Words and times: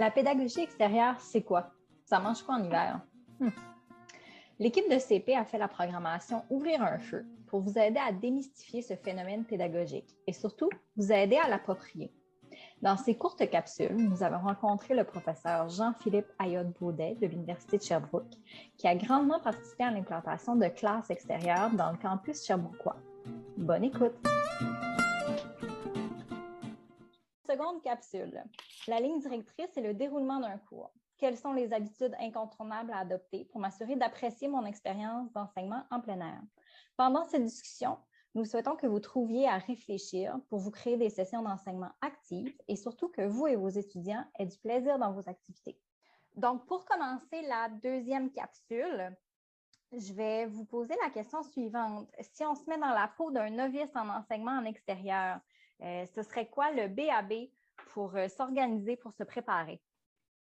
La 0.00 0.10
pédagogie 0.10 0.60
extérieure, 0.60 1.20
c'est 1.20 1.42
quoi? 1.42 1.74
Ça 2.06 2.20
mange 2.20 2.42
quoi 2.42 2.54
en 2.54 2.64
hiver? 2.64 3.02
Hmm. 3.38 3.50
L'équipe 4.58 4.90
de 4.90 4.98
CP 4.98 5.36
a 5.36 5.44
fait 5.44 5.58
la 5.58 5.68
programmation 5.68 6.42
Ouvrir 6.48 6.82
un 6.82 6.98
feu 6.98 7.26
pour 7.48 7.60
vous 7.60 7.76
aider 7.76 8.00
à 8.00 8.10
démystifier 8.10 8.80
ce 8.80 8.94
phénomène 8.96 9.44
pédagogique 9.44 10.08
et 10.26 10.32
surtout 10.32 10.70
vous 10.96 11.12
aider 11.12 11.36
à 11.36 11.50
l'approprier. 11.50 12.10
Dans 12.80 12.96
ces 12.96 13.14
courtes 13.14 13.46
capsules, 13.50 13.94
nous 13.94 14.22
avons 14.22 14.38
rencontré 14.38 14.94
le 14.94 15.04
professeur 15.04 15.68
Jean-Philippe 15.68 16.32
Ayotte-Baudet 16.38 17.18
de 17.20 17.26
l'Université 17.26 17.76
de 17.76 17.82
Sherbrooke, 17.82 18.38
qui 18.78 18.88
a 18.88 18.94
grandement 18.94 19.40
participé 19.40 19.84
à 19.84 19.90
l'implantation 19.90 20.56
de 20.56 20.68
classes 20.68 21.10
extérieures 21.10 21.72
dans 21.72 21.92
le 21.92 21.98
campus 21.98 22.42
sherbrookeois. 22.46 22.96
Bonne 23.58 23.84
écoute! 23.84 24.16
Seconde 27.46 27.82
capsule. 27.82 28.42
La 28.86 28.98
ligne 28.98 29.20
directrice 29.20 29.76
est 29.76 29.82
le 29.82 29.94
déroulement 29.94 30.40
d'un 30.40 30.56
cours. 30.56 30.92
Quelles 31.18 31.36
sont 31.36 31.52
les 31.52 31.72
habitudes 31.74 32.16
incontournables 32.18 32.92
à 32.92 33.00
adopter 33.00 33.44
pour 33.44 33.60
m'assurer 33.60 33.94
d'apprécier 33.96 34.48
mon 34.48 34.64
expérience 34.64 35.30
d'enseignement 35.32 35.84
en 35.90 36.00
plein 36.00 36.20
air? 36.20 36.40
Pendant 36.96 37.24
cette 37.24 37.44
discussion, 37.44 37.98
nous 38.34 38.46
souhaitons 38.46 38.76
que 38.76 38.86
vous 38.86 39.00
trouviez 39.00 39.46
à 39.46 39.58
réfléchir 39.58 40.38
pour 40.48 40.60
vous 40.60 40.70
créer 40.70 40.96
des 40.96 41.10
sessions 41.10 41.42
d'enseignement 41.42 41.90
actives 42.00 42.54
et 42.68 42.76
surtout 42.76 43.08
que 43.08 43.22
vous 43.22 43.46
et 43.46 43.56
vos 43.56 43.68
étudiants 43.68 44.24
aient 44.38 44.46
du 44.46 44.56
plaisir 44.58 44.98
dans 44.98 45.12
vos 45.12 45.28
activités. 45.28 45.78
Donc, 46.36 46.64
pour 46.66 46.86
commencer 46.86 47.42
la 47.42 47.68
deuxième 47.68 48.30
capsule, 48.32 49.14
je 49.92 50.12
vais 50.14 50.46
vous 50.46 50.64
poser 50.64 50.94
la 51.02 51.10
question 51.10 51.42
suivante. 51.42 52.08
Si 52.20 52.44
on 52.44 52.54
se 52.54 52.64
met 52.70 52.78
dans 52.78 52.94
la 52.94 53.08
peau 53.08 53.30
d'un 53.30 53.50
novice 53.50 53.94
en 53.94 54.08
enseignement 54.08 54.52
en 54.52 54.64
extérieur, 54.64 55.40
euh, 55.82 56.06
ce 56.06 56.22
serait 56.22 56.48
quoi 56.48 56.70
le 56.70 56.88
BAB 56.88 57.50
pour 57.88 58.16
euh, 58.16 58.28
s'organiser, 58.28 58.96
pour 58.96 59.12
se 59.12 59.24
préparer? 59.24 59.80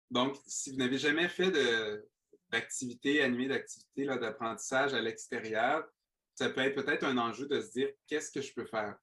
Donc, 0.09 0.37
si 0.45 0.71
vous 0.71 0.77
n'avez 0.77 0.97
jamais 0.97 1.27
fait 1.27 1.51
d'activité, 2.51 3.21
animée 3.23 3.47
d'activité 3.47 4.05
d'apprentissage 4.05 4.93
à 4.93 5.01
l'extérieur, 5.01 5.87
ça 6.35 6.49
peut 6.49 6.61
être 6.61 6.75
peut-être 6.75 7.03
un 7.03 7.17
enjeu 7.17 7.47
de 7.47 7.61
se 7.61 7.71
dire 7.71 7.89
qu'est-ce 8.07 8.31
que 8.31 8.41
je 8.41 8.53
peux 8.53 8.65
faire? 8.65 8.95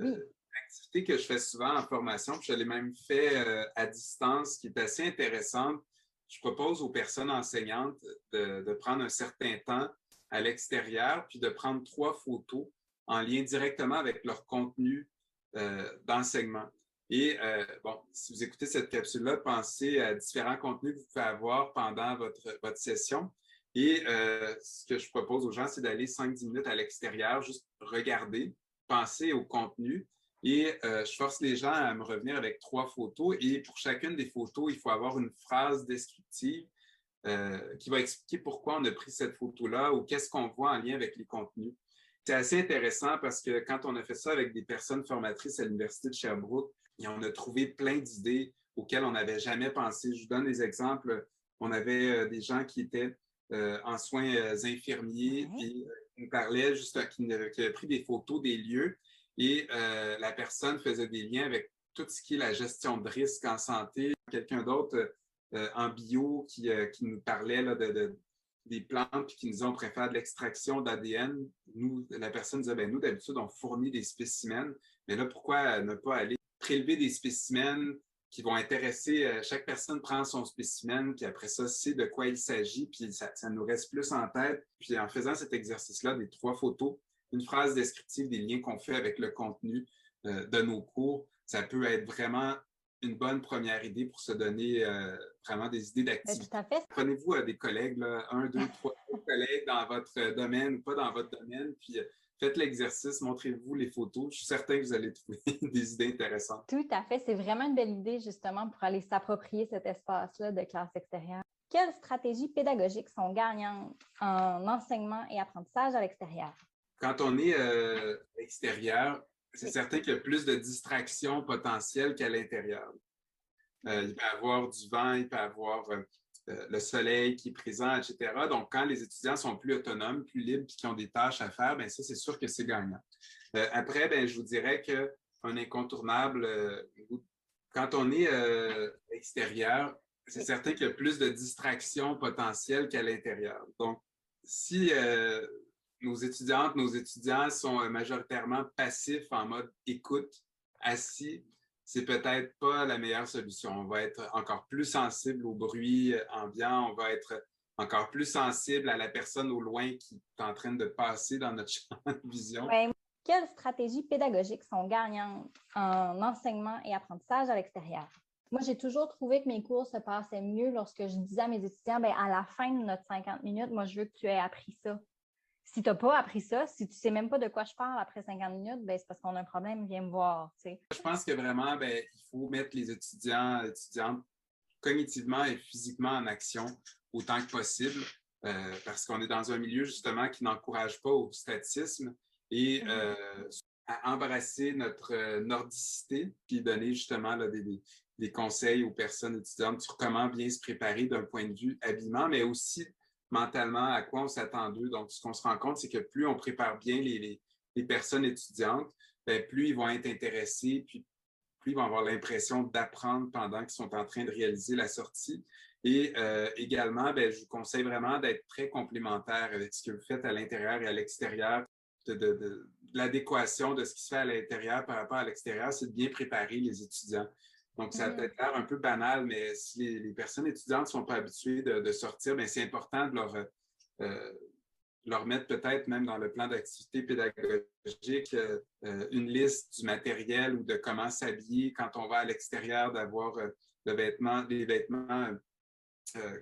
Euh, 0.00 0.30
L'activité 0.54 1.04
que 1.04 1.18
je 1.18 1.26
fais 1.26 1.38
souvent 1.38 1.76
en 1.76 1.82
formation, 1.82 2.38
puis 2.38 2.52
je 2.52 2.54
l'ai 2.54 2.64
même 2.64 2.94
fait 2.94 3.36
à 3.74 3.86
distance, 3.86 4.56
qui 4.58 4.68
est 4.68 4.78
assez 4.78 5.04
intéressante. 5.06 5.82
Je 6.28 6.38
propose 6.40 6.80
aux 6.80 6.90
personnes 6.90 7.30
enseignantes 7.30 7.98
de, 8.32 8.62
de 8.62 8.74
prendre 8.74 9.02
un 9.02 9.08
certain 9.08 9.58
temps 9.66 9.88
à 10.30 10.40
l'extérieur, 10.40 11.26
puis 11.28 11.38
de 11.38 11.48
prendre 11.48 11.82
trois 11.84 12.14
photos 12.14 12.66
en 13.06 13.20
lien 13.20 13.42
directement 13.42 13.96
avec 13.96 14.24
leur 14.24 14.46
contenu 14.46 15.08
euh, 15.56 15.88
d'enseignement. 16.04 16.68
Et 17.16 17.38
euh, 17.40 17.64
bon, 17.84 17.96
si 18.12 18.32
vous 18.32 18.42
écoutez 18.42 18.66
cette 18.66 18.90
capsule-là, 18.90 19.36
pensez 19.36 20.00
à 20.00 20.14
différents 20.14 20.56
contenus 20.56 20.94
que 20.94 20.98
vous 20.98 21.06
pouvez 21.06 21.24
avoir 21.24 21.72
pendant 21.72 22.16
votre, 22.16 22.58
votre 22.60 22.76
session. 22.76 23.30
Et 23.76 24.02
euh, 24.08 24.52
ce 24.60 24.84
que 24.84 24.98
je 24.98 25.08
propose 25.10 25.46
aux 25.46 25.52
gens, 25.52 25.68
c'est 25.68 25.80
d'aller 25.80 26.06
5-10 26.06 26.46
minutes 26.48 26.66
à 26.66 26.74
l'extérieur, 26.74 27.40
juste 27.40 27.64
regarder, 27.78 28.52
penser 28.88 29.32
au 29.32 29.44
contenu. 29.44 30.08
Et 30.42 30.76
je 30.82 31.14
force 31.16 31.40
les 31.40 31.54
gens 31.54 31.72
à 31.72 31.94
me 31.94 32.02
revenir 32.02 32.36
avec 32.36 32.58
trois 32.58 32.88
photos. 32.88 33.36
Et 33.40 33.60
pour 33.60 33.78
chacune 33.78 34.16
des 34.16 34.26
photos, 34.26 34.74
il 34.74 34.80
faut 34.80 34.90
avoir 34.90 35.16
une 35.16 35.30
phrase 35.30 35.86
descriptive 35.86 36.66
qui 37.78 37.90
va 37.90 38.00
expliquer 38.00 38.38
pourquoi 38.38 38.78
on 38.80 38.84
a 38.84 38.90
pris 38.90 39.12
cette 39.12 39.36
photo-là 39.36 39.92
ou 39.92 40.02
qu'est-ce 40.02 40.28
qu'on 40.28 40.48
voit 40.48 40.72
en 40.72 40.82
lien 40.82 40.96
avec 40.96 41.16
les 41.16 41.24
contenus 41.24 41.74
c'est 42.26 42.34
assez 42.34 42.58
intéressant 42.58 43.18
parce 43.18 43.42
que 43.42 43.60
quand 43.60 43.84
on 43.84 43.96
a 43.96 44.02
fait 44.02 44.14
ça 44.14 44.32
avec 44.32 44.54
des 44.54 44.62
personnes 44.62 45.04
formatrices 45.04 45.60
à 45.60 45.64
l'Université 45.64 46.08
de 46.08 46.14
Sherbrooke, 46.14 46.72
on 47.00 47.22
a 47.22 47.30
trouvé 47.30 47.66
plein 47.66 47.98
d'idées 47.98 48.54
auxquelles 48.76 49.04
on 49.04 49.12
n'avait 49.12 49.38
jamais 49.38 49.70
pensé. 49.70 50.14
Je 50.14 50.22
vous 50.22 50.28
donne 50.28 50.44
des 50.44 50.62
exemples. 50.62 51.26
On 51.60 51.72
avait 51.72 52.10
euh, 52.10 52.28
des 52.28 52.40
gens 52.40 52.64
qui 52.64 52.82
étaient 52.82 53.16
euh, 53.52 53.78
en 53.84 53.98
soins 53.98 54.34
euh, 54.34 54.56
infirmiers, 54.64 55.48
qui 55.58 55.84
nous 56.16 56.28
parlaient 56.28 56.74
juste 56.74 56.98
qui, 57.10 57.32
avaient 57.32 57.72
pris 57.72 57.86
des 57.86 58.04
photos 58.04 58.42
des 58.42 58.56
lieux 58.56 58.98
et 59.36 59.66
la 60.20 60.30
personne 60.30 60.78
faisait 60.78 61.08
des 61.08 61.24
liens 61.24 61.44
avec 61.44 61.72
tout 61.92 62.06
ce 62.08 62.22
qui 62.22 62.34
est 62.34 62.38
la 62.38 62.52
gestion 62.52 62.98
de 62.98 63.08
risque 63.08 63.44
en 63.44 63.58
santé. 63.58 64.14
Quelqu'un 64.30 64.62
d'autre 64.62 65.12
en 65.74 65.88
bio 65.88 66.46
qui, 66.48 66.70
nous 67.00 67.20
parlait 67.20 67.62
là, 67.62 67.74
de, 67.74 68.16
des 68.66 68.80
plantes 68.80 69.34
qui 69.36 69.48
nous 69.50 69.64
ont 69.64 69.72
préféré 69.72 70.08
de 70.08 70.14
l'extraction 70.14 70.82
d'ADN, 70.82 71.50
nous, 71.74 72.06
la 72.10 72.30
personne 72.30 72.60
disait, 72.60 72.76
ben, 72.76 72.88
nous, 72.88 73.00
d'habitude, 73.00 73.36
on 73.36 73.48
fournit 73.48 73.90
des 73.90 74.04
spécimens, 74.04 74.72
mais 75.08 75.16
là, 75.16 75.26
pourquoi 75.26 75.80
ne 75.80 75.94
pas 75.94 76.14
aller 76.14 76.36
prélever 76.64 76.96
des 76.96 77.10
spécimens 77.10 77.94
qui 78.30 78.42
vont 78.42 78.54
intéresser, 78.54 79.26
euh, 79.26 79.42
chaque 79.42 79.66
personne 79.66 80.00
prend 80.00 80.24
son 80.24 80.44
spécimen, 80.46 81.14
puis 81.14 81.26
après 81.26 81.46
ça, 81.46 81.68
sait 81.68 81.92
de 81.92 82.06
quoi 82.06 82.26
il 82.26 82.38
s'agit, 82.38 82.86
puis 82.86 83.12
ça, 83.12 83.50
nous 83.50 83.64
reste 83.64 83.90
plus 83.90 84.10
en 84.12 84.26
tête. 84.28 84.66
Puis 84.80 84.98
en 84.98 85.06
faisant 85.06 85.34
cet 85.34 85.52
exercice-là, 85.52 86.14
des 86.14 86.28
trois 86.30 86.56
photos, 86.56 86.96
une 87.32 87.44
phrase 87.44 87.74
descriptive 87.74 88.28
des 88.28 88.38
liens 88.38 88.60
qu'on 88.60 88.78
fait 88.78 88.96
avec 88.96 89.18
le 89.18 89.30
contenu 89.30 89.86
euh, 90.26 90.46
de 90.46 90.62
nos 90.62 90.80
cours, 90.80 91.28
ça 91.44 91.62
peut 91.62 91.84
être 91.84 92.06
vraiment 92.06 92.54
une 93.02 93.14
bonne 93.14 93.42
première 93.42 93.84
idée 93.84 94.06
pour 94.06 94.20
se 94.20 94.32
donner 94.32 94.84
euh, 94.84 95.14
vraiment 95.46 95.68
des 95.68 95.90
idées 95.90 96.04
ben, 96.04 96.14
d'activité. 96.14 96.58
Prenez-vous 96.88 97.42
des 97.42 97.58
collègues, 97.58 98.02
un, 98.30 98.46
deux, 98.46 98.66
trois 98.78 98.94
collègues 99.34 99.66
dans 99.66 99.86
votre 99.86 100.34
domaine 100.34 100.76
ou 100.76 100.82
pas 100.82 100.94
dans 100.94 101.12
votre 101.12 101.30
domaine, 101.30 101.74
puis 101.74 101.98
euh, 101.98 102.04
faites 102.38 102.56
l'exercice, 102.56 103.20
montrez-vous 103.20 103.74
les 103.74 103.90
photos. 103.90 104.32
Je 104.32 104.38
suis 104.38 104.46
certain 104.46 104.78
que 104.78 104.82
vous 104.82 104.92
allez 104.92 105.12
trouver 105.12 105.40
des 105.72 105.94
idées 105.94 106.08
intéressantes. 106.08 106.64
Tout 106.68 106.86
à 106.90 107.02
fait. 107.02 107.22
C'est 107.24 107.34
vraiment 107.34 107.66
une 107.66 107.74
belle 107.74 107.90
idée, 107.90 108.20
justement, 108.20 108.68
pour 108.68 108.82
aller 108.82 109.00
s'approprier 109.00 109.66
cet 109.66 109.86
espace-là 109.86 110.52
de 110.52 110.62
classe 110.62 110.90
extérieure. 110.94 111.42
Quelles 111.70 111.94
stratégies 111.94 112.48
pédagogiques 112.48 113.08
sont 113.08 113.32
gagnantes 113.32 113.96
en 114.20 114.66
enseignement 114.68 115.24
et 115.30 115.40
apprentissage 115.40 115.94
à 115.94 116.00
l'extérieur? 116.00 116.54
Quand 117.00 117.20
on 117.20 117.36
est 117.38 117.58
euh, 117.58 118.16
extérieur, 118.38 119.22
c'est 119.52 119.70
certain 119.70 120.00
qu'il 120.00 120.12
y 120.12 120.16
a 120.16 120.20
plus 120.20 120.44
de 120.44 120.54
distractions 120.54 121.42
potentielles 121.42 122.14
qu'à 122.14 122.28
l'intérieur. 122.28 122.92
Euh, 123.86 124.02
il 124.02 124.14
peut 124.14 124.24
y 124.24 124.36
avoir 124.36 124.68
du 124.68 124.88
vent, 124.88 125.12
il 125.14 125.28
peut 125.28 125.36
y 125.36 125.40
avoir 125.40 125.90
euh, 125.90 125.96
euh, 125.96 126.02
le 126.46 126.78
soleil 126.78 127.36
qui 127.36 127.48
est 127.48 127.52
présent, 127.52 127.96
etc. 127.96 128.32
Donc, 128.48 128.70
quand 128.70 128.84
les 128.84 129.02
étudiants 129.02 129.36
sont 129.36 129.56
plus 129.56 129.74
autonomes, 129.74 130.24
plus 130.24 130.40
libres, 130.40 130.64
et 130.64 130.76
qui 130.76 130.86
ont 130.86 130.94
des 130.94 131.08
tâches 131.08 131.40
à 131.40 131.50
faire, 131.50 131.76
bien 131.76 131.88
ça, 131.88 132.02
c'est 132.02 132.14
sûr 132.14 132.38
que 132.38 132.46
c'est 132.46 132.64
gagnant. 132.64 133.02
après, 133.72 134.08
bien, 134.08 134.26
je 134.26 134.36
vous 134.36 134.42
dirais 134.42 134.82
qu'un 134.82 135.56
incontournable, 135.56 136.46
quand 137.72 137.94
on 137.94 138.10
est 138.12 138.28
extérieur, 139.10 139.96
c'est 140.26 140.44
certain 140.44 140.72
qu'il 140.72 140.86
y 140.86 140.90
a 140.90 140.94
plus 140.94 141.18
de 141.18 141.28
distractions 141.28 142.16
potentielles 142.16 142.88
qu'à 142.88 143.02
l'intérieur. 143.02 143.66
Donc, 143.78 144.02
si 144.42 144.92
nos 146.04 146.14
étudiantes, 146.16 146.76
nos 146.76 146.88
étudiants 146.88 147.50
sont 147.50 147.80
euh, 147.80 147.88
majoritairement 147.88 148.64
passifs 148.76 149.26
en 149.30 149.46
mode 149.46 149.72
écoute, 149.86 150.32
assis, 150.80 151.44
c'est 151.84 152.04
peut-être 152.04 152.54
pas 152.58 152.84
la 152.84 152.98
meilleure 152.98 153.28
solution. 153.28 153.70
On 153.72 153.84
va 153.84 154.02
être 154.02 154.28
encore 154.32 154.66
plus 154.66 154.84
sensible 154.84 155.46
au 155.46 155.54
bruit 155.54 156.14
ambiant, 156.32 156.90
on 156.90 156.94
va 156.94 157.10
être 157.12 157.44
encore 157.76 158.10
plus 158.10 158.24
sensible 158.24 158.88
à 158.88 158.96
la 158.96 159.08
personne 159.08 159.50
au 159.50 159.60
loin 159.60 159.96
qui 159.96 160.16
est 160.16 160.42
en 160.42 160.54
train 160.54 160.72
de 160.72 160.86
passer 160.86 161.38
dans 161.38 161.52
notre 161.52 161.70
champ 161.72 161.96
de 162.06 162.20
vision. 162.24 162.68
Quelles 163.24 163.48
stratégies 163.48 164.02
pédagogiques 164.02 164.64
sont 164.64 164.86
gagnantes 164.86 165.50
en 165.74 166.20
enseignement 166.22 166.78
et 166.84 166.94
apprentissage 166.94 167.48
à 167.48 167.54
l'extérieur? 167.54 168.06
Moi, 168.50 168.60
j'ai 168.64 168.76
toujours 168.76 169.08
trouvé 169.08 169.42
que 169.42 169.48
mes 169.48 169.62
cours 169.62 169.86
se 169.86 169.96
passaient 169.96 170.42
mieux 170.42 170.70
lorsque 170.70 171.06
je 171.06 171.16
disais 171.16 171.40
à 171.40 171.48
mes 171.48 171.64
étudiants, 171.64 171.98
bien, 172.00 172.14
à 172.16 172.28
la 172.28 172.44
fin 172.44 172.70
de 172.70 172.84
notre 172.84 173.02
50 173.04 173.42
minutes, 173.42 173.70
moi, 173.70 173.84
je 173.84 173.98
veux 173.98 174.04
que 174.04 174.12
tu 174.12 174.26
aies 174.26 174.38
appris 174.38 174.72
ça 174.84 175.00
si 175.64 175.82
tu 175.82 175.88
n'as 175.88 175.94
pas 175.94 176.18
appris 176.18 176.40
ça, 176.40 176.66
si 176.66 176.86
tu 176.86 176.92
ne 176.92 176.98
sais 176.98 177.10
même 177.10 177.28
pas 177.28 177.38
de 177.38 177.48
quoi 177.48 177.64
je 177.64 177.74
parle 177.74 177.98
après 177.98 178.22
50 178.22 178.52
minutes, 178.52 178.84
ben, 178.84 178.98
c'est 178.98 179.06
parce 179.06 179.20
qu'on 179.20 179.34
a 179.34 179.40
un 179.40 179.44
problème, 179.44 179.86
viens 179.86 180.02
me 180.02 180.10
voir. 180.10 180.52
Je 180.64 181.00
pense 181.02 181.24
que 181.24 181.32
vraiment, 181.32 181.76
ben, 181.76 182.02
il 182.14 182.22
faut 182.30 182.48
mettre 182.48 182.76
les 182.76 182.90
étudiants, 182.90 183.62
étudiantes 183.64 184.22
cognitivement 184.80 185.44
et 185.44 185.56
physiquement 185.56 186.10
en 186.10 186.26
action 186.26 186.66
autant 187.12 187.40
que 187.40 187.50
possible, 187.50 188.04
euh, 188.44 188.74
parce 188.84 189.06
qu'on 189.06 189.20
est 189.22 189.26
dans 189.26 189.50
un 189.50 189.58
milieu 189.58 189.84
justement 189.84 190.28
qui 190.28 190.44
n'encourage 190.44 191.00
pas 191.00 191.10
au 191.10 191.32
statisme 191.32 192.14
et 192.50 192.80
mm-hmm. 192.80 192.90
euh, 192.90 193.48
à 193.86 194.12
embrasser 194.12 194.72
notre 194.72 195.14
euh, 195.14 195.40
nordicité, 195.40 196.34
puis 196.46 196.60
donner 196.60 196.94
justement 196.94 197.36
des, 197.36 197.64
des, 198.18 198.32
conseils 198.32 198.82
aux 198.84 198.90
personnes 198.90 199.36
étudiantes 199.36 199.80
sur 199.80 199.96
comment 199.96 200.28
bien 200.28 200.50
se 200.50 200.60
préparer 200.60 201.06
d'un 201.06 201.24
point 201.24 201.48
de 201.48 201.58
vue 201.58 201.78
habillement, 201.80 202.28
mais 202.28 202.42
aussi 202.42 202.86
mentalement 203.34 203.92
à 203.92 204.02
quoi 204.02 204.22
on 204.22 204.28
s'attend 204.28 204.70
d'eux. 204.70 204.88
Donc, 204.88 205.10
ce 205.10 205.20
qu'on 205.20 205.32
se 205.32 205.42
rend 205.42 205.58
compte, 205.58 205.78
c'est 205.78 205.88
que 205.88 205.98
plus 205.98 206.26
on 206.26 206.36
prépare 206.36 206.78
bien 206.78 207.00
les, 207.02 207.40
personnes 207.88 208.24
étudiantes, 208.24 208.88
ben, 209.26 209.44
plus 209.48 209.70
ils 209.70 209.74
vont 209.74 209.88
être 209.88 210.06
intéressés, 210.06 210.84
puis 210.86 211.04
plus 211.58 211.72
ils 211.72 211.74
vont 211.74 211.84
avoir 211.84 212.04
l'impression 212.04 212.62
d'apprendre 212.62 213.30
pendant 213.32 213.60
qu'ils 213.60 213.70
sont 213.70 213.92
en 213.92 214.04
train 214.04 214.24
de 214.24 214.30
réaliser 214.30 214.76
la 214.76 214.86
sortie. 214.86 215.44
Et 215.82 216.12
euh, 216.16 216.48
également, 216.56 217.12
ben, 217.12 217.32
je 217.32 217.40
vous 217.40 217.46
conseille 217.46 217.82
vraiment 217.82 218.20
d'être 218.20 218.46
très 218.46 218.68
complémentaire 218.68 219.50
avec 219.52 219.74
ce 219.74 219.90
que 219.90 219.96
vous 219.96 220.02
faites 220.02 220.24
à 220.24 220.32
l'intérieur 220.32 220.80
et 220.80 220.86
à 220.86 220.92
l'extérieur. 220.92 221.66
L'adéquation 222.92 223.74
de 223.74 223.84
ce 223.84 223.94
qui 223.94 224.02
se 224.02 224.08
fait 224.08 224.20
à 224.20 224.24
l'intérieur 224.24 224.86
par 224.86 224.96
rapport 224.96 225.18
à 225.18 225.24
l'extérieur, 225.24 225.72
c'est 225.72 225.88
de 225.88 225.92
bien 225.92 226.10
préparer 226.10 226.60
les 226.60 226.82
étudiants. 226.82 227.28
Donc, 227.76 227.92
ça 227.92 228.10
peut 228.10 228.24
être 228.24 228.36
l'air 228.38 228.54
un 228.54 228.62
peu 228.62 228.76
banal, 228.76 229.26
mais 229.26 229.54
si 229.54 229.98
les, 229.98 230.12
personnes 230.12 230.46
étudiantes 230.46 230.86
ne 230.86 230.90
sont 230.90 231.04
pas 231.04 231.16
habituées 231.16 231.62
de, 231.62 231.92
sortir, 231.92 232.36
ben, 232.36 232.46
c'est 232.46 232.62
important 232.62 233.08
de 233.08 233.14
leur, 233.16 233.34
euh, 234.00 234.32
leur 235.06 235.26
mettre 235.26 235.48
peut-être 235.48 235.88
même 235.88 236.06
dans 236.06 236.16
le 236.16 236.32
plan 236.32 236.46
d'activité 236.46 237.02
pédagogique 237.02 238.34
euh, 238.34 239.08
une 239.10 239.28
liste 239.28 239.80
du 239.80 239.86
matériel 239.86 240.54
ou 240.54 240.62
de 240.62 240.76
comment 240.76 241.10
s'habiller 241.10 241.72
quand 241.72 241.90
on 241.96 242.06
va 242.06 242.18
à 242.18 242.24
l'extérieur, 242.24 242.92
d'avoir 242.92 243.36
le 243.84 243.92
vêtement, 243.92 244.42
des 244.42 244.64
vêtements 244.64 245.30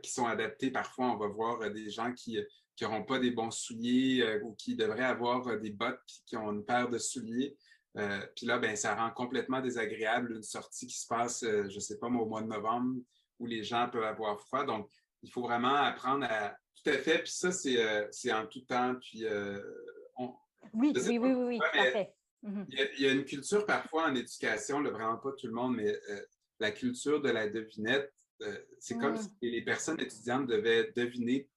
qui 0.03 0.11
sont 0.11 0.27
adaptés. 0.27 0.71
Parfois, 0.71 1.13
on 1.13 1.17
va 1.17 1.29
voir 1.29 1.71
des 1.71 1.89
gens 1.89 2.13
qui 2.13 2.39
n'auront 2.81 3.05
pas 3.05 3.19
des 3.19 3.31
bons 3.31 3.51
souliers 3.51 4.41
ou 4.43 4.55
qui 4.55 4.77
devraient 4.77 5.05
avoir 5.05 5.59
des 5.59 5.71
bottes 5.71 6.01
qui 6.27 6.37
ont 6.37 6.53
une 6.53 6.65
paire 6.65 6.91
de 6.91 6.99
souliers. 6.99 7.57
Euh, 7.99 8.21
puis 8.35 8.47
là, 8.47 8.59
ben, 8.59 8.75
ça 8.75 8.95
rend 8.95 9.11
complètement 9.11 9.61
désagréable 9.61 10.33
une 10.33 10.43
sortie 10.43 10.87
qui 10.87 10.99
se 10.99 11.07
passe, 11.07 11.43
euh, 11.43 11.69
je 11.69 11.75
ne 11.75 11.81
sais 11.81 11.99
pas, 11.99 12.07
au 12.07 12.27
mois 12.27 12.43
de 12.43 12.47
novembre, 12.47 13.01
où 13.39 13.47
les 13.47 13.63
gens 13.63 13.89
peuvent 13.91 14.05
avoir 14.05 14.41
froid. 14.41 14.65
Donc, 14.65 14.89
il 15.23 15.31
faut 15.31 15.43
vraiment 15.43 15.75
apprendre 15.75 16.27
à. 16.29 16.57
Tout 16.83 16.91
à 16.91 16.99
fait. 16.99 17.19
Puis 17.19 17.33
ça, 17.33 17.53
c'est 17.53 17.79
euh, 17.79 18.35
en 18.35 18.47
tout 18.47 18.63
temps. 18.63 18.97
Puis 18.97 19.25
Oui, 20.19 20.33
oui, 20.75 20.93
oui, 20.95 21.19
oui, 21.19 21.33
oui, 21.35 21.59
tout 21.59 21.79
à 21.79 21.85
fait. 21.91 22.15
Mhm. 22.43 22.67
il, 22.71 23.01
y 23.01 23.07
a, 23.07 23.13
une 23.13 23.25
culture 23.25 23.65
parfois 23.65 24.09
en 24.09 24.17
éducation, 24.17 24.83
vraiment 24.83 25.17
pas 25.17 25.31
tout 25.39 25.47
le 25.47 25.53
monde, 25.53 25.77
mais 25.77 25.97
la 26.59 26.73
culture 26.73 27.21
de 27.21 27.31
la 27.31 27.49
devinette, 27.49 28.13
c'est 28.81 28.99
comme 28.99 29.17
si 29.17 29.31
les 29.43 29.63
personnes 29.63 30.01
étudiantes 30.01 30.49
devaient 30.49 30.93
deviner 30.97 31.49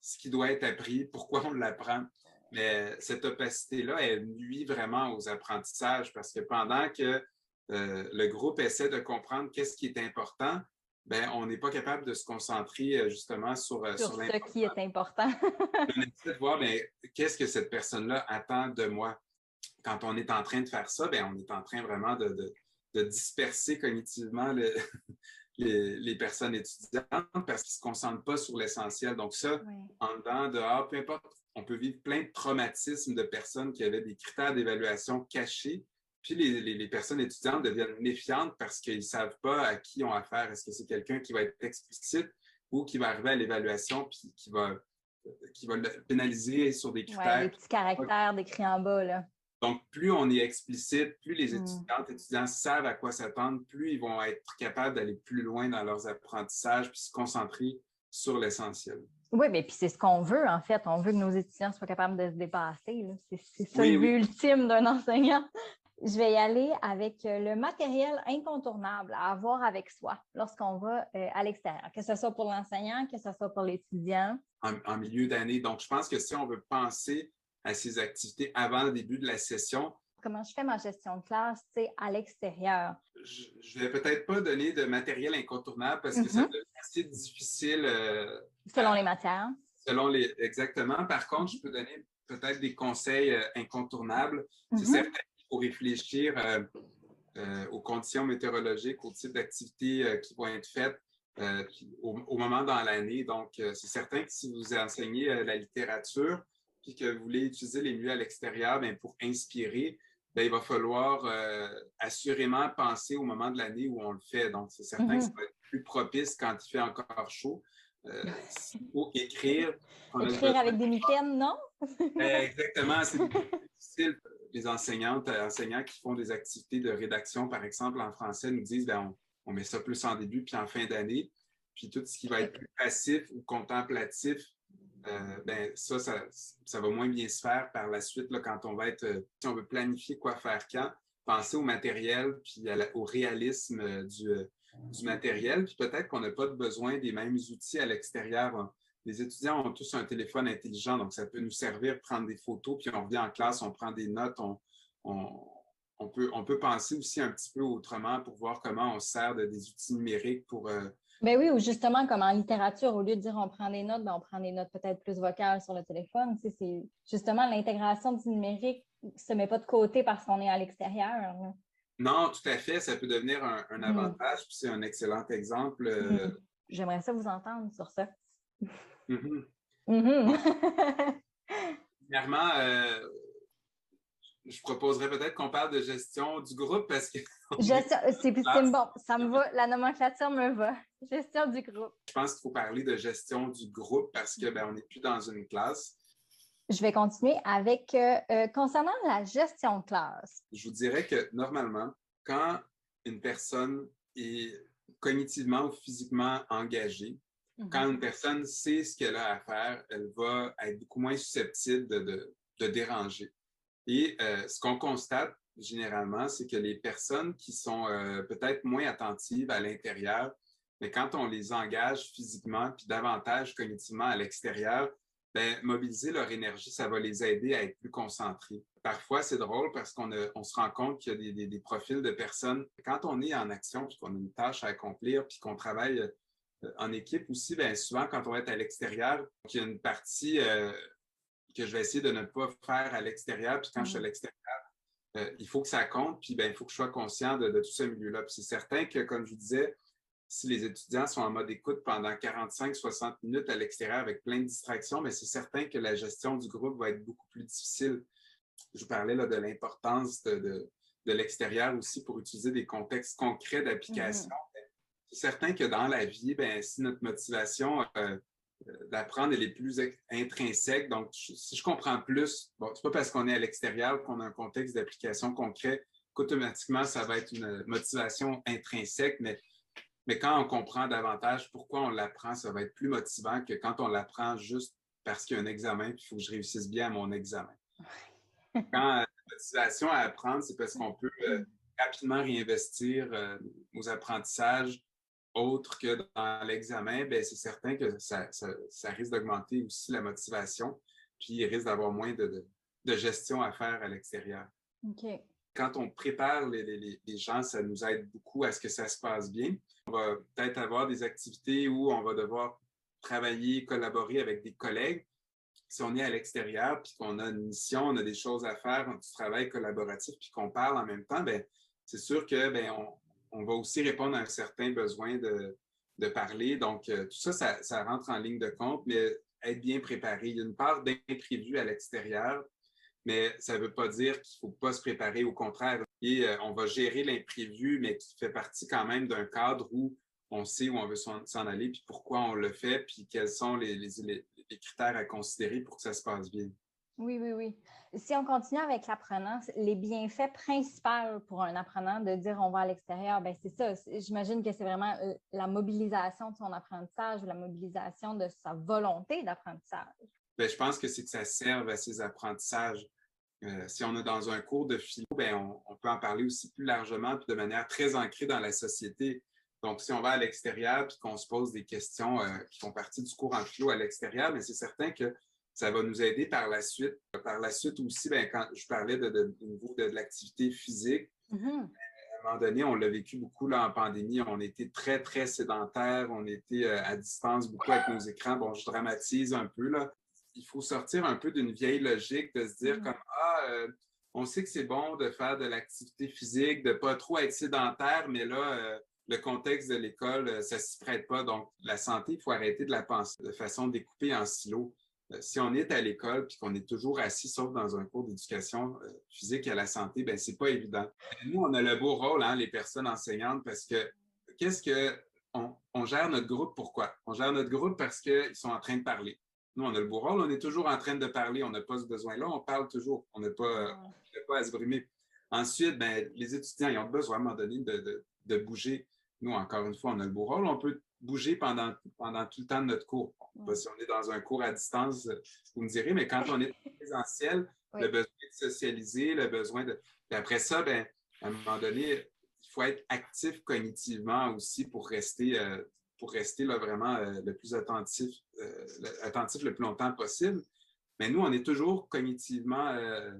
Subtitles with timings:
[0.00, 2.04] ce qui doit être appris, pourquoi on l'apprend.
[2.52, 7.22] Mais cette opacité-là, elle nuit vraiment aux apprentissages parce que pendant que
[7.70, 10.60] euh, le groupe essaie de comprendre qu'est-ce qui est important,
[11.04, 14.64] ben, on n'est pas capable de se concentrer euh, justement sur, euh, sur, ce qui
[14.64, 15.30] est important.
[15.96, 16.80] on essaie de voir ben,
[17.14, 19.18] qu'est-ce que cette personne-là attend de moi?
[19.82, 22.54] Quand on est en train de faire ça, ben, on est en train vraiment de,
[22.94, 24.52] disperser cognitivement
[25.58, 27.06] les, personnes étudiantes
[27.46, 29.14] parce qu'ils ne se concentrent pas sur l'essentiel.
[29.14, 29.60] Donc ça,
[30.00, 31.24] en dedans, dehors, peu importe
[31.58, 35.84] on peut vivre plein de traumatismes de personnes qui avaient des critères d'évaluation cachés.
[36.22, 40.12] Puis les, personnes étudiantes deviennent méfiantes parce qu'ils ne savent pas à qui ils ont
[40.12, 40.50] affaire.
[40.50, 42.28] Est-ce que c'est quelqu'un qui va être explicite
[42.70, 44.74] ou qui va arriver à l'évaluation puis qui va,
[45.54, 47.42] qui va le pénaliser sur des critères?
[47.42, 49.04] des petits caractères décrits en bas.
[49.04, 49.24] Là.
[49.62, 51.62] Donc, plus on est explicite, plus les hmm.
[51.62, 55.68] étudiantes et étudiants savent à quoi s'attendre, plus ils vont être capables d'aller plus loin
[55.68, 59.02] dans leurs apprentissages puis se concentrer sur l'essentiel.
[59.30, 60.82] Oui, mais puis c'est ce qu'on veut, en fait.
[60.86, 63.04] On veut que nos étudiants soient capables de se dépasser.
[63.30, 65.44] C'est ça le but ultime d'un enseignant.
[66.00, 71.06] Je vais y aller avec euh, le matériel incontournable à avoir avec soi lorsqu'on va
[71.16, 74.38] euh, à l'extérieur, que ce soit pour l'enseignant, que ce soit pour l'étudiant.
[74.62, 75.60] En, milieu d'année.
[75.60, 77.32] Donc, je pense que si on veut penser
[77.64, 79.92] à ces activités avant le début de la session,
[80.22, 81.64] comment je fais ma gestion de classe
[81.96, 82.94] à l'extérieur?
[83.24, 86.52] Je ne vais peut-être pas donner de matériel incontournable parce que ça mm-hmm.
[86.52, 87.84] devient assez difficile.
[87.84, 88.40] Euh,
[88.74, 89.48] selon les matières.
[89.86, 90.34] Selon les.
[90.38, 91.04] Exactement.
[91.06, 94.46] Par contre, je peux donner peut-être des conseils euh, incontournables.
[94.72, 94.92] C'est mm-hmm.
[94.92, 96.34] certain qu'il faut réfléchir
[97.36, 100.98] euh, aux conditions météorologiques, au type d'activités qui vont être faites.
[102.02, 103.22] Au, au, moment dans l'année.
[103.22, 106.42] Donc, c'est certain que si vous enseignez la littérature,
[106.82, 109.98] puis que vous voulez utiliser les milieux à l'extérieur ben, pour inspirer,
[110.38, 111.68] ben, il va falloir euh,
[111.98, 114.50] assurément penser au moment de l'année où on le fait.
[114.50, 115.34] Donc, c'est certain que ça mhm.
[115.36, 117.60] va être plus propice quand il fait encore chaud.
[118.06, 118.22] Euh,
[119.14, 119.74] écrire.
[120.20, 121.56] Écrire avec des mitaines, non?
[122.14, 123.02] Ben, exactement.
[123.02, 124.20] C'est difficile.
[124.54, 128.62] Les enseignantes, euh, enseignants qui font des activités de rédaction, par exemple, en français, nous
[128.62, 129.12] disent ben,
[129.44, 131.32] on, met ça plus en début puis en fin d'année.
[131.74, 134.38] Puis tout ce qui va être plus passif ou contemplatif,
[135.08, 138.74] euh, ben, ça, ça, va moins bien se faire par la suite là, quand on
[138.74, 140.90] va être, euh, si on veut planifier quoi faire quand,
[141.24, 142.64] penser au matériel puis
[142.94, 145.64] au réalisme euh, du, matériel.
[145.64, 148.72] Puis peut-être qu'on n'a pas besoin des mêmes outils à l'extérieur.
[149.04, 152.78] Les étudiants ont tous un téléphone intelligent, donc ça peut nous servir prendre des photos,
[152.78, 154.58] puis on revient en classe, on prend des notes, on,
[155.04, 159.34] on, peut, on peut penser aussi un petit peu autrement pour voir comment on sert
[159.34, 160.70] de, des outils numériques pour
[161.20, 164.04] ben oui, ou justement, comme en littérature, au lieu de dire on prend des notes,
[164.04, 166.36] ben on prend des notes peut-être plus vocales sur le téléphone.
[166.40, 166.54] c'est
[167.10, 171.34] justement l'intégration du numérique ne se met pas de côté parce qu'on est à l'extérieur.
[171.98, 172.78] Non, tout à fait.
[172.80, 173.84] Ça peut devenir un, mm.
[173.84, 174.38] avantage.
[174.50, 175.86] c'est un excellent exemple.
[175.86, 176.38] Euh, mm.
[176.68, 178.08] J'aimerais ça vous entendre sur ça.
[182.08, 183.08] Clairement, euh,
[184.44, 187.18] je proposerais peut-être qu'on parle de gestion du groupe parce que.
[187.60, 190.74] c'est bon, ça me va, la nomenclature me va.
[191.10, 191.94] Gestion du groupe.
[192.08, 195.00] Je pense qu'il faut parler de gestion du groupe parce que ben, on n'est plus
[195.00, 195.96] dans une classe.
[196.68, 200.42] Je vais continuer avec euh, euh, concernant la gestion de classe.
[200.52, 201.92] Je vous dirais que normalement,
[202.24, 202.60] quand
[203.04, 204.52] une personne est
[205.00, 207.18] cognitivement ou physiquement engagée,
[207.58, 207.70] mhm.
[207.70, 211.88] quand une personne sait ce qu'elle a à faire, elle va être beaucoup moins susceptible
[211.88, 213.32] de, de déranger.
[213.86, 218.86] Et euh, ce qu'on constate généralement, c'est que les personnes qui sont euh, peut-être moins
[218.86, 220.32] attentives à l'intérieur,
[220.80, 224.90] mais quand on les engage physiquement puis davantage cognitivement à l'extérieur,
[225.34, 228.64] ben, mobiliser leur énergie, ça va les aider à être plus concentrés.
[228.82, 230.10] Parfois, c'est drôle parce qu'on
[230.42, 232.66] se rend compte qu'il y a des, profils de personnes.
[232.84, 235.98] Quand on est en action, puis qu'on a une tâche à accomplir, puis qu'on travaille
[235.98, 239.66] euh, en équipe aussi, bien, souvent, quand on va être à l'extérieur, il y a
[239.66, 240.40] une partie
[241.58, 243.60] que je vais essayer de ne pas faire à l'extérieur.
[243.60, 244.04] Puis quand je suis à mm.
[244.04, 244.38] l'extérieur,
[245.16, 247.50] euh, il faut que ça compte, puis ben, il faut que je sois conscient de,
[247.50, 248.22] tout ce milieu-là.
[248.22, 249.76] Puis c'est certain que, comme je vous disais,
[250.28, 254.44] si les étudiants sont en mode écoute pendant 45-60 minutes à l'extérieur avec plein de
[254.44, 258.04] distractions, mais c'est certain que la gestion du groupe va être beaucoup plus difficile.
[258.74, 260.70] Je vous parlais là, de l'importance de,
[261.06, 264.28] l'extérieur aussi pour utiliser des contextes concrets d'application.
[264.28, 264.60] Mm-hmm.
[265.10, 268.18] C'est certain que dans la vie, ben, si notre motivation euh,
[268.68, 269.80] euh, d'apprendre elle est plus
[270.10, 274.20] intrinsèque, donc si je comprends plus, bon, c'est pas parce qu'on est à l'extérieur qu'on
[274.20, 275.82] a un contexte d'application concret
[276.12, 279.40] qu'automatiquement ça va être une motivation intrinsèque, mais
[280.08, 283.78] mais quand on comprend davantage pourquoi on l'apprend, ça va être plus motivant que quand
[283.78, 284.74] on l'apprend juste
[285.04, 287.12] parce qu'il y a un examen et il faut que je réussisse bien à mon
[287.12, 287.54] examen.
[288.54, 291.44] quand euh, la motivation à apprendre, c'est parce qu'on peut euh,
[291.78, 293.38] rapidement réinvestir euh,
[293.74, 294.82] nos apprentissages
[295.34, 298.30] autres que dans l'examen, ben, c'est certain que ça,
[298.96, 300.80] risque d'augmenter aussi la motivation,
[301.20, 302.46] puis il risque d'avoir moins de,
[302.86, 304.46] gestion à faire à l'extérieur.
[305.58, 309.28] Quand on prépare les, gens, ça nous aide beaucoup à ce que ça se passe
[309.28, 309.56] bien.
[309.88, 312.60] On va peut-être avoir des activités où on va devoir
[313.00, 315.04] travailler, collaborer avec des collègues.
[315.68, 318.54] Si on est à l'extérieur, puis qu'on a une mission, on a des choses à
[318.54, 321.42] faire, du travail collaboratif, puis qu'on parle en même temps, ben,
[321.84, 322.72] c'est sûr que ben,
[323.32, 325.56] on, va aussi répondre à un certain besoin de,
[326.14, 326.56] parler.
[326.56, 329.12] Donc, euh, tout ça, ça, ça, rentre en ligne de compte, mais
[329.42, 330.28] être bien préparé.
[330.28, 332.44] Il y a une part d'imprévu à l'extérieur,
[333.04, 335.24] mais ça ne veut pas dire qu'il ne faut pas se préparer.
[335.24, 339.68] Au contraire, euh, on va gérer l'imprévu, mais qui fait partie quand même d'un cadre
[339.72, 339.96] où
[340.30, 343.56] on sait où on veut s'en aller, puis pourquoi on le fait, puis quels sont
[343.56, 343.78] les,
[344.60, 346.48] critères à considérer pour que ça se passe bien.
[346.98, 347.56] Oui, oui, oui.
[347.94, 352.60] Si on continue avec l'apprenant, les bienfaits principaux pour un apprenant de dire on va
[352.60, 353.72] à l'extérieur, ben c'est ça.
[353.86, 359.22] J'imagine que c'est vraiment euh, la mobilisation de son apprentissage, la mobilisation de sa volonté
[359.22, 360.17] d'apprentissage.
[360.38, 362.86] Ben, je pense que c'est que ça serve à ses apprentissages.
[363.44, 365.34] Euh, si on est dans un cours de philo, ben,
[365.66, 369.22] on, peut en parler aussi plus largement puis de manière très ancrée dans la société.
[369.64, 372.72] Donc, si on va à l'extérieur puis qu'on se pose des questions euh, qui font
[372.72, 375.12] partie du cours en philo à l'extérieur, mais c'est certain que
[375.54, 376.94] ça va nous aider par la suite.
[377.24, 381.48] Par la suite aussi, ben, quand je parlais de, niveau de, l'activité physique, mm-hmm.
[381.48, 384.20] à un moment donné, on l'a vécu beaucoup là, en pandémie.
[384.20, 386.08] On était très, très sédentaires.
[386.12, 388.36] On était euh, à distance beaucoup avec nos écrans.
[388.36, 389.92] Bon, je dramatise un peu, là,
[390.38, 392.82] il faut sortir un peu d'une vieille logique de se dire mm.
[392.84, 393.68] comme Ah, euh,
[394.14, 397.32] on sait que c'est bon de faire de l'activité physique, de ne pas trop être
[397.32, 398.78] sédentaire, mais là, euh,
[399.08, 401.24] le contexte de l'école, euh, ça ne s'y prête pas.
[401.24, 404.72] Donc, la santé, il faut arrêter de la penser de façon découpée en silos.
[405.20, 408.78] si on est à l'école puis qu'on est toujours assis, sauf dans un cours d'éducation
[409.08, 410.86] physique à la santé, ben c'est pas évident.
[411.26, 413.90] Nous, on a le beau rôle, hein, les personnes enseignantes, parce que
[414.36, 414.98] qu'est-ce que
[415.34, 416.94] on, on, gère notre groupe pourquoi?
[417.06, 419.18] On gère notre groupe parce qu'ils sont en train de parler.
[419.58, 421.60] Nous, on a le beau rôle, on est toujours en train de parler, on n'a
[421.60, 423.76] pas ce besoin-là, on parle toujours, on n'a pas,
[424.28, 424.88] pas à se brimer.
[425.32, 428.86] Ensuite, ben, les étudiants, ils ont besoin à un moment donné de, bouger.
[429.20, 432.42] Nous, encore une fois, on a le beau rôle, on peut bouger pendant, pendant tout
[432.42, 433.12] le temps de notre cours.
[433.52, 435.08] Si on est dans un cours à distance,
[435.56, 439.80] vous me direz, mais quand on est présentiel, le besoin de socialiser, le besoin de.
[440.12, 440.86] après ça, ben,
[441.20, 442.06] à un moment donné,
[442.44, 445.64] il faut être actif cognitivement aussi pour rester, euh,
[445.98, 448.66] pour rester là, vraiment euh, le plus attentif, euh,
[449.02, 450.42] attentif le plus longtemps possible.
[450.98, 452.68] Mais nous, on est toujours cognitivement.
[452.68, 453.12] Euh,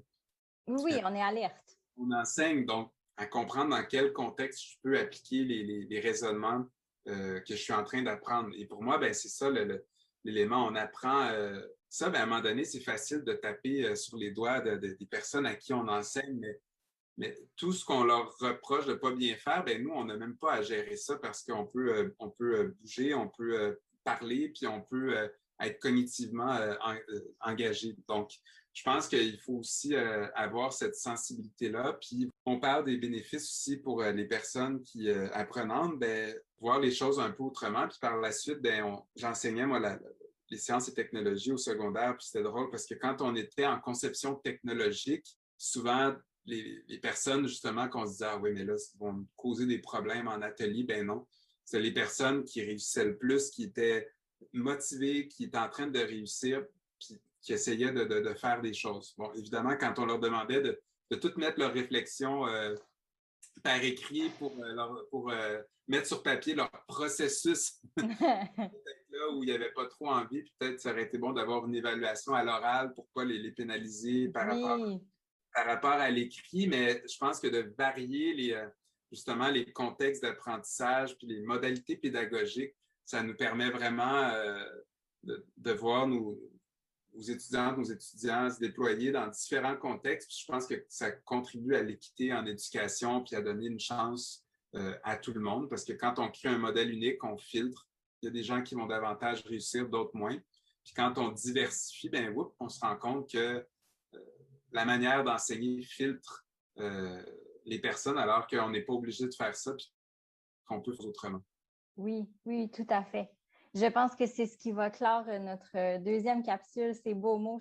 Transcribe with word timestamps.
oui, 0.66 1.00
on 1.04 1.14
est 1.14 1.23
alerte. 1.23 1.78
On 1.97 2.11
enseigne, 2.12 2.64
donc, 2.64 2.92
à 3.16 3.26
comprendre 3.26 3.70
dans 3.70 3.85
quel 3.85 4.12
contexte 4.12 4.62
je 4.62 4.76
peux 4.82 4.99
appliquer 4.99 5.44
les, 5.44 6.00
raisonnements 6.00 6.66
que 7.04 7.42
je 7.49 7.54
suis 7.54 7.73
en 7.73 7.82
train 7.82 8.02
d'apprendre. 8.02 8.50
Et 8.56 8.66
pour 8.66 8.82
moi, 8.82 8.99
ben, 8.99 9.12
c'est 9.12 9.28
ça 9.28 9.50
l'élément. 10.23 10.66
On 10.66 10.76
apprend 10.76 11.30
ça, 11.88 12.11
ben, 12.11 12.20
à 12.20 12.23
un 12.25 12.26
moment 12.26 12.42
donné, 12.42 12.64
c'est 12.64 12.80
facile 12.80 13.25
de 13.25 13.32
taper 13.32 13.97
sur 13.97 14.18
les 14.18 14.30
doigts 14.30 14.61
des 14.61 15.06
personnes 15.11 15.47
à 15.47 15.56
qui 15.56 15.73
on 15.73 15.88
enseigne, 15.88 16.38
mais 16.38 16.61
mais 17.18 17.37
tout 17.56 17.72
ce 17.72 17.84
qu'on 17.84 18.04
leur 18.04 18.38
reproche 18.38 18.87
de 18.87 18.92
ne 18.92 18.96
pas 18.96 19.10
bien 19.10 19.34
faire, 19.37 19.64
ben 19.64 19.82
nous, 19.82 19.90
on 19.90 20.04
n'a 20.04 20.16
même 20.16 20.37
pas 20.37 20.54
à 20.54 20.62
gérer 20.62 20.96
ça 20.96 21.16
parce 21.16 21.42
qu'on 21.42 21.66
peut, 21.66 21.92
euh, 21.92 22.16
on 22.20 22.30
peut 22.30 22.60
euh, 22.60 22.76
bouger, 22.80 23.12
on 23.12 23.28
peut 23.28 23.60
euh, 23.60 23.75
parler, 24.04 24.50
puis 24.50 24.68
on 24.68 24.80
peut 24.80 25.12
être 25.60 25.80
cognitivement 25.80 26.56
engagé. 27.40 27.94
Donc, 28.06 28.30
je 28.72 28.82
pense 28.84 29.08
qu'il 29.08 29.38
faut 29.40 29.54
aussi 29.54 29.94
avoir 29.96 30.72
cette 30.72 30.94
sensibilité-là. 30.94 31.98
Puis, 32.00 32.30
on 32.46 32.58
parle 32.58 32.84
des 32.87 32.96
bénéfices 32.96 33.42
aussi 33.42 33.76
pour 33.76 34.02
les 34.02 34.25
personnes 34.25 34.80
qui 34.80 35.10
apprenantes, 35.10 35.98
ben, 35.98 36.34
voir 36.58 36.78
les 36.78 36.92
choses 36.92 37.20
un 37.20 37.32
peu 37.32 37.42
autrement. 37.42 37.87
Puis 37.87 37.98
par 38.00 38.16
la 38.18 38.32
suite, 38.32 38.62
ben, 38.62 38.96
j'enseignais, 39.14 39.66
moi, 39.66 39.98
les 40.48 40.58
sciences 40.58 40.88
et 40.88 40.94
technologies 40.94 41.52
au 41.52 41.58
secondaire. 41.58 42.16
Puis 42.16 42.28
c'était 42.28 42.44
drôle 42.44 42.70
parce 42.70 42.87
que 42.87 42.94
quand 42.94 43.20
on 43.20 43.34
était 43.34 43.66
en 43.66 43.78
conception 43.78 44.37
technologique, 44.37 45.26
souvent, 45.58 46.14
les, 46.49 46.99
personnes, 46.99 47.47
justement, 47.47 47.88
qu'on 47.88 48.07
se 48.07 48.12
disait, 48.12 48.26
ah 48.26 48.38
oui, 48.38 48.50
mais 48.52 48.64
là, 48.64 48.75
ils 48.76 48.99
vont 48.99 49.26
causer 49.37 49.67
des 49.67 49.78
problèmes 49.78 50.28
en 50.28 50.40
atelier. 50.43 50.85
Ben 50.85 51.07
non. 51.07 51.26
C'est 51.64 51.81
les 51.81 51.93
personnes 51.93 52.45
qui 52.45 52.62
réussissaient 52.62 53.05
le 53.05 53.17
plus, 53.17 53.50
qui 53.50 53.64
étaient 53.64 54.09
motivées, 54.52 55.28
qui 55.28 55.45
étaient 55.45 55.59
en 55.59 55.69
train 55.69 55.87
de 55.87 55.99
réussir, 55.99 56.64
puis 56.99 57.19
qui 57.43 57.52
essayaient 57.52 57.93
de, 57.93 58.35
faire 58.35 58.61
des 58.61 58.73
choses. 58.73 59.14
Bon, 59.19 59.33
évidemment, 59.35 59.76
quand 59.76 59.99
on 59.99 60.07
leur 60.07 60.19
demandait 60.19 60.62
de, 60.62 60.81
de 61.11 61.17
toutes 61.17 61.37
mettre 61.37 61.61
leurs 61.61 61.73
réflexions 61.73 62.47
euh, 62.47 62.75
par 63.62 63.83
écrit 63.83 64.31
pour, 64.38 64.52
euh, 64.59 65.02
pour 65.11 65.31
euh, 65.31 65.61
mettre 65.87 66.07
sur 66.07 66.23
papier 66.23 66.55
leur 66.55 66.71
processus, 66.87 67.81
là 67.97 69.31
où 69.35 69.43
il 69.43 69.47
n'y 69.47 69.52
avait 69.52 69.73
pas 69.73 69.87
trop 69.87 70.09
envie, 70.09 70.43
peut-être 70.59 70.81
ça 70.81 70.93
aurait 70.93 71.05
été 71.05 71.19
bon 71.19 71.33
d'avoir 71.33 71.67
une 71.67 71.75
évaluation 71.75 72.35
à 72.35 72.45
l'oral 72.45 72.95
pour 72.95 73.05
ne 73.05 73.23
pas 73.23 73.25
les, 73.25 73.50
pénaliser 73.52 74.28
par 74.28 74.47
rapport 74.47 75.00
par 75.59 75.67
rapport 75.67 75.91
à 75.91 76.09
l'écrit, 76.09 76.69
mais 76.69 77.03
je 77.09 77.19
pense 77.19 77.41
que 77.41 77.49
de 77.49 77.75
varier 77.77 78.55
euh, 78.55 78.69
justement 79.11 79.49
les 79.49 79.73
contextes 79.73 80.23
d'apprentissage 80.23 81.19
puis 81.19 81.27
les 81.27 81.41
modalités 81.41 81.97
pédagogiques, 81.97 82.77
ça 83.05 83.25
nous 83.25 83.35
permet 83.35 83.69
vraiment 83.71 84.29
euh, 84.29 84.65
de, 85.25 85.73
voir 85.73 86.09
aux 86.09 86.38
étudiantes, 87.21 87.77
aux 87.77 87.91
étudiants 87.91 88.49
se 88.49 88.61
déployer 88.61 89.11
dans 89.11 89.27
différents 89.27 89.77
contextes. 89.77 90.33
je 90.33 90.47
pense 90.47 90.69
que 90.69 90.85
ça 90.88 91.11
contribue 91.11 91.75
à 91.75 91.83
l'équité 91.83 92.33
en 92.33 92.47
éducation 92.47 93.25
puis 93.25 93.35
à 93.35 93.41
donner 93.41 93.67
une 93.67 93.81
chance 93.81 94.47
euh, 94.77 94.97
à 95.03 95.17
tout 95.17 95.33
le 95.33 95.41
monde 95.41 95.69
parce 95.69 95.85
que 95.85 95.93
quand 95.93 96.21
on 96.21 96.31
crée 96.31 96.50
un 96.50 96.59
modèle 96.59 96.93
unique, 96.93 97.25
on 97.25 97.37
filtre. 97.37 97.88
Il 98.23 98.27
y 98.27 98.29
a 98.29 98.33
des 98.33 98.45
gens 98.45 98.62
qui 98.62 98.77
vont 98.77 98.87
davantage 98.87 99.43
réussir, 99.43 99.88
d'autres 99.88 100.15
moins. 100.15 100.37
Puis 100.85 100.93
quand 100.95 101.19
on 101.19 101.31
diversifie, 101.31 102.11
ben, 102.11 102.33
on 102.61 102.69
se 102.69 102.79
rend 102.79 102.97
compte 102.97 103.29
que 103.29 103.67
la 104.72 104.84
manière 104.84 105.25
d'enseigner 105.25 105.82
filtre 105.82 106.46
euh, 106.78 107.22
les 107.64 107.80
personnes 107.80 108.18
alors 108.18 108.46
qu'on 108.46 108.70
n'est 108.70 108.82
pas 108.82 108.92
obligé 108.92 109.26
de 109.26 109.34
faire 109.34 109.54
ça 109.54 109.72
qu'on 110.66 110.80
peut 110.80 110.92
faire 110.92 111.06
autrement. 111.06 111.42
Oui, 111.96 112.28
oui, 112.44 112.70
tout 112.70 112.87
à 112.90 113.04
fait. 113.04 113.30
Je 113.75 113.87
pense 113.87 114.14
que 114.14 114.26
c'est 114.26 114.46
ce 114.46 114.56
qui 114.56 114.72
va 114.72 114.90
clore 114.90 115.26
notre 115.40 115.98
deuxième 116.02 116.42
capsule, 116.42 116.94
ces 116.94 117.14
beaux 117.14 117.38
mots. 117.38 117.60